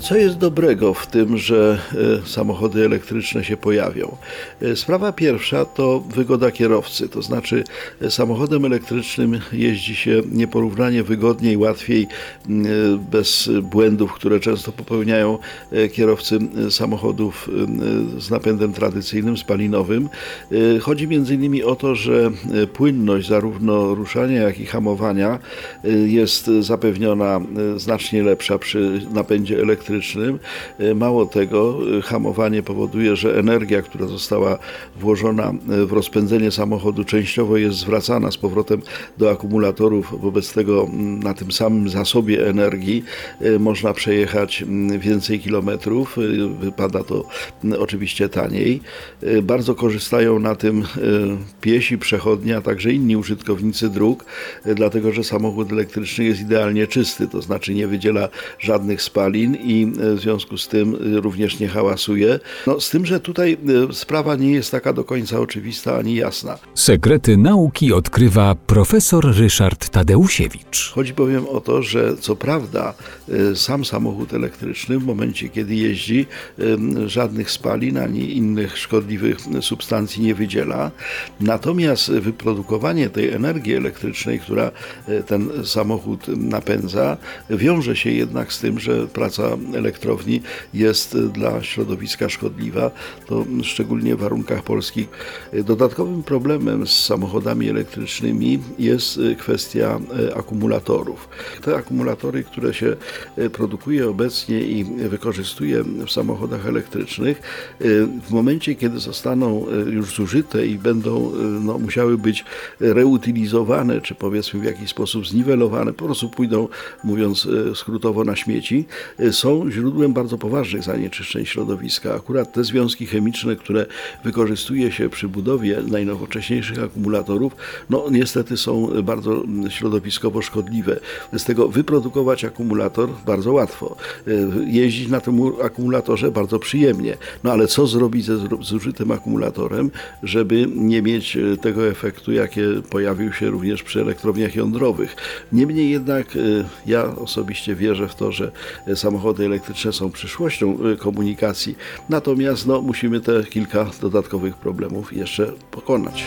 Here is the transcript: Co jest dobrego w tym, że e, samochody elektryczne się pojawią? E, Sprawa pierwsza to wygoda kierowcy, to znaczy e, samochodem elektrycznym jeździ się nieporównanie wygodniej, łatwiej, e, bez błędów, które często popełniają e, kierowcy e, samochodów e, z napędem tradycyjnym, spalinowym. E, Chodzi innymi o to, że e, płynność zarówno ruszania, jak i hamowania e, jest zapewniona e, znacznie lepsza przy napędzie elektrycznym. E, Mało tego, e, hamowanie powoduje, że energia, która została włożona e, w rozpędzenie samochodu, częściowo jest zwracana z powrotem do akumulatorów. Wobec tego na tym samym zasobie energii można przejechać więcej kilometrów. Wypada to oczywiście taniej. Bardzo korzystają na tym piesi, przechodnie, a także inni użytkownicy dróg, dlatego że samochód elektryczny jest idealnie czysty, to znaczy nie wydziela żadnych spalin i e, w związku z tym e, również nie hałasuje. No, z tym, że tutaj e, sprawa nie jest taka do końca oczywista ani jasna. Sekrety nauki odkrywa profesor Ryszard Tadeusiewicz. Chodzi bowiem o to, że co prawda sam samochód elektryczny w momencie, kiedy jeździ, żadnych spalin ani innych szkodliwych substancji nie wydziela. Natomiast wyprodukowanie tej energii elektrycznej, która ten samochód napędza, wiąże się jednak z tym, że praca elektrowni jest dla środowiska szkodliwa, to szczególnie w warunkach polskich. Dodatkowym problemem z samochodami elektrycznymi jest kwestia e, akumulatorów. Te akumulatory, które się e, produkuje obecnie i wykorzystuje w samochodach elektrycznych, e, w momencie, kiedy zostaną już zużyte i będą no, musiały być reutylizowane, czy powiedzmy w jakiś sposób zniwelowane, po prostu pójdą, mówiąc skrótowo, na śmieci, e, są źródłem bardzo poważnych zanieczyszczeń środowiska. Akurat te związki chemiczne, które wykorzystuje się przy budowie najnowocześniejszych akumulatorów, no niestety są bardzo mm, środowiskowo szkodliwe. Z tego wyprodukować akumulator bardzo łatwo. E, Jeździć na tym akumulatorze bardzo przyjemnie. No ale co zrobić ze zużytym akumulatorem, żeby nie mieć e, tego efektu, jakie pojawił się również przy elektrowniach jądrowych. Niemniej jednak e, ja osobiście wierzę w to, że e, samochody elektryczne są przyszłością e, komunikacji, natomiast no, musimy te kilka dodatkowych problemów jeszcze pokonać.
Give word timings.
Co 0.00 0.16
jest 0.16 0.38
dobrego 0.38 0.94
w 0.94 1.06
tym, 1.06 1.38
że 1.38 1.78
e, 2.22 2.26
samochody 2.26 2.84
elektryczne 2.84 3.44
się 3.44 3.56
pojawią? 3.56 4.16
E, 4.62 4.76
Sprawa 4.76 5.12
pierwsza 5.12 5.64
to 5.64 6.00
wygoda 6.00 6.50
kierowcy, 6.50 7.08
to 7.08 7.22
znaczy 7.22 7.64
e, 8.02 8.10
samochodem 8.10 8.64
elektrycznym 8.64 9.40
jeździ 9.52 9.96
się 9.96 10.22
nieporównanie 10.32 11.02
wygodniej, 11.02 11.56
łatwiej, 11.56 12.02
e, 12.02 12.50
bez 13.10 13.50
błędów, 13.62 14.12
które 14.12 14.40
często 14.40 14.72
popełniają 14.72 15.38
e, 15.72 15.88
kierowcy 15.88 16.38
e, 16.66 16.70
samochodów 16.70 17.50
e, 18.16 18.20
z 18.20 18.30
napędem 18.30 18.72
tradycyjnym, 18.72 19.36
spalinowym. 19.36 20.08
E, 20.52 20.78
Chodzi 20.78 21.04
innymi 21.04 21.62
o 21.62 21.76
to, 21.76 21.94
że 21.94 22.30
e, 22.62 22.66
płynność 22.66 23.28
zarówno 23.28 23.94
ruszania, 23.94 24.42
jak 24.42 24.60
i 24.60 24.66
hamowania 24.66 25.38
e, 25.84 25.88
jest 25.90 26.50
zapewniona 26.60 27.40
e, 27.74 27.78
znacznie 27.78 28.22
lepsza 28.22 28.58
przy 28.58 29.00
napędzie 29.12 29.54
elektrycznym. 29.54 29.73
E, 30.78 30.94
Mało 30.94 31.26
tego, 31.26 31.78
e, 31.98 32.02
hamowanie 32.02 32.62
powoduje, 32.62 33.16
że 33.16 33.38
energia, 33.38 33.82
która 33.82 34.06
została 34.06 34.58
włożona 34.96 35.52
e, 35.70 35.86
w 35.86 35.92
rozpędzenie 35.92 36.50
samochodu, 36.50 37.04
częściowo 37.04 37.56
jest 37.56 37.78
zwracana 37.78 38.30
z 38.30 38.36
powrotem 38.36 38.82
do 39.18 39.30
akumulatorów. 39.30 40.20
Wobec 40.20 40.52
tego 40.52 40.88
na 41.22 41.34
tym 41.34 41.52
samym 41.52 41.88
zasobie 41.88 42.48
energii 42.48 43.04
można 43.58 43.92
przejechać 43.92 44.64
więcej 44.98 45.40
kilometrów. 45.40 46.16
Wypada 46.60 47.04
to 47.04 47.24
oczywiście 47.78 48.28
taniej. 48.28 48.80
Bardzo 49.42 49.74
korzystają 49.74 50.38
na 50.38 50.54
tym 50.54 50.84
piesi, 51.60 51.98
przechodnie, 51.98 52.56
a 52.56 52.60
także 52.60 52.92
inni 52.92 53.16
użytkownicy 53.16 53.88
dróg, 53.88 54.24
dlatego 54.64 55.12
że 55.12 55.24
samochód 55.24 55.72
elektryczny 55.72 56.24
jest 56.24 56.40
idealnie 56.40 56.86
czysty, 56.86 57.28
to 57.28 57.42
znaczy 57.42 57.74
nie 57.74 57.86
wydziela 57.86 58.28
żadnych 58.58 59.02
spalin 59.02 59.54
i 59.64 59.82
e, 59.84 60.14
w 60.14 60.20
związku 60.20 60.58
z 60.58 60.68
tym 60.68 60.94
e, 60.94 61.20
również 61.20 61.58
nie 61.58 61.68
hałasuje. 61.68 62.40
No, 62.66 62.80
z 62.80 62.90
tym, 62.90 63.06
że 63.06 63.20
tutaj 63.20 63.56
e, 63.90 63.92
sprawa 63.92 64.36
nie 64.36 64.52
jest 64.52 64.70
taka 64.70 64.92
do 64.92 65.04
końca 65.04 65.40
oczywista 65.40 65.96
ani 65.96 66.14
jasna. 66.14 66.58
Sekrety 66.74 67.36
nauki 67.36 67.92
odkrywa 67.92 68.54
profesor 68.54 69.36
Ryszard 69.36 69.88
Tadeusiewicz. 69.88 70.92
Chodzi 70.94 71.14
bowiem 71.14 71.48
o 71.48 71.60
to, 71.60 71.82
że 71.82 72.16
co 72.16 72.36
prawda 72.36 72.94
sam 73.54 73.84
samochód 73.84 74.34
elektryczny 74.34 74.98
w 74.98 75.04
momencie, 75.04 75.48
kiedy 75.48 75.74
jeździ, 75.74 76.26
żadnych 77.06 77.50
spalin 77.50 77.98
ani 77.98 78.36
innych 78.36 78.78
szkodliwych 78.78 79.38
substancji 79.60 80.22
nie 80.22 80.34
wydziela. 80.34 80.90
Natomiast 81.40 82.10
wyprodukowanie 82.10 83.10
tej 83.10 83.30
energii 83.30 83.74
elektrycznej, 83.74 84.40
która 84.40 84.70
ten 85.26 85.50
samochód 85.64 86.28
napędza, 86.28 87.16
wiąże 87.50 87.96
się 87.96 88.10
jednak 88.10 88.52
z 88.52 88.60
tym, 88.60 88.80
że 88.80 89.06
praca 89.06 89.53
elektrowni 89.74 90.40
jest 90.74 91.18
dla 91.18 91.62
środowiska 91.62 92.28
szkodliwa, 92.28 92.90
to 93.26 93.44
szczególnie 93.62 94.16
w 94.16 94.18
warunkach 94.18 94.62
polskich. 94.62 95.08
Dodatkowym 95.64 96.22
problemem 96.22 96.86
z 96.86 97.04
samochodami 97.04 97.68
elektrycznymi 97.68 98.58
jest 98.78 99.20
kwestia 99.38 100.00
e, 100.30 100.36
akumulatorów. 100.36 101.28
Te 101.62 101.76
akumulatory, 101.76 102.44
które 102.44 102.74
się 102.74 102.96
e, 103.36 103.50
produkuje 103.50 104.08
obecnie 104.08 104.60
i 104.60 104.84
wykorzystuje 104.84 105.84
w 105.84 106.10
samochodach 106.10 106.66
elektrycznych, 106.66 107.38
e, 107.80 107.84
w 108.26 108.30
momencie, 108.30 108.74
kiedy 108.74 108.98
zostaną 108.98 109.66
już 109.90 110.14
zużyte 110.14 110.66
i 110.66 110.78
będą 110.78 111.32
no, 111.60 111.78
musiały 111.78 112.18
być 112.18 112.44
reutylizowane, 112.80 114.00
czy 114.00 114.14
powiedzmy 114.14 114.60
w 114.60 114.64
jakiś 114.64 114.90
sposób 114.90 115.28
zniwelowane, 115.28 115.92
po 115.92 116.04
prostu 116.04 116.28
pójdą, 116.28 116.68
mówiąc 117.04 117.48
skrótowo, 117.74 118.24
na 118.24 118.36
śmieci, 118.36 118.84
e, 119.18 119.32
są 119.44 119.70
źródłem 119.70 120.12
bardzo 120.12 120.38
poważnych 120.38 120.82
zanieczyszczeń 120.82 121.46
środowiska. 121.46 122.14
Akurat 122.14 122.52
te 122.52 122.64
związki 122.64 123.06
chemiczne, 123.06 123.56
które 123.56 123.86
wykorzystuje 124.24 124.92
się 124.92 125.08
przy 125.08 125.28
budowie 125.28 125.82
najnowocześniejszych 125.88 126.82
akumulatorów, 126.82 127.56
no 127.90 128.04
niestety 128.10 128.56
są 128.56 129.02
bardzo 129.02 129.44
mm, 129.44 129.70
środowiskowo 129.70 130.42
szkodliwe. 130.42 131.00
Z 131.32 131.44
tego 131.44 131.68
wyprodukować 131.68 132.44
akumulator 132.44 133.08
bardzo 133.26 133.52
łatwo. 133.52 133.96
E, 134.26 134.30
Jeździć 134.66 135.08
na 135.08 135.20
tym 135.20 135.40
akumulatorze 135.62 136.30
bardzo 136.30 136.58
przyjemnie. 136.58 137.16
No 137.44 137.52
ale 137.52 137.66
co 137.66 137.86
zrobić 137.86 138.24
ze 138.24 138.36
zużytym 138.60 139.10
akumulatorem, 139.10 139.90
żeby 140.22 140.66
nie 140.74 141.02
mieć 141.02 141.36
e, 141.36 141.56
tego 141.56 141.88
efektu, 141.88 142.32
jakie 142.32 142.62
pojawił 142.90 143.32
się 143.32 143.50
również 143.50 143.82
przy 143.82 144.00
elektrowniach 144.00 144.54
jądrowych. 144.54 145.16
Niemniej 145.52 145.90
jednak 145.90 146.36
e, 146.36 146.40
ja 146.86 147.16
osobiście 147.16 147.74
wierzę 147.74 148.08
w 148.08 148.14
to, 148.14 148.32
że 148.32 148.52
e, 148.86 148.96
samochody 149.24 149.44
elektryczne 149.44 149.92
są 149.92 150.10
przyszłością 150.10 150.78
e, 150.92 150.96
komunikacji, 150.96 151.76
natomiast 152.08 152.66
no, 152.66 152.82
musimy 152.82 153.20
te 153.20 153.44
kilka 153.44 153.90
dodatkowych 154.00 154.56
problemów 154.56 155.12
jeszcze 155.12 155.52
pokonać. 155.70 156.24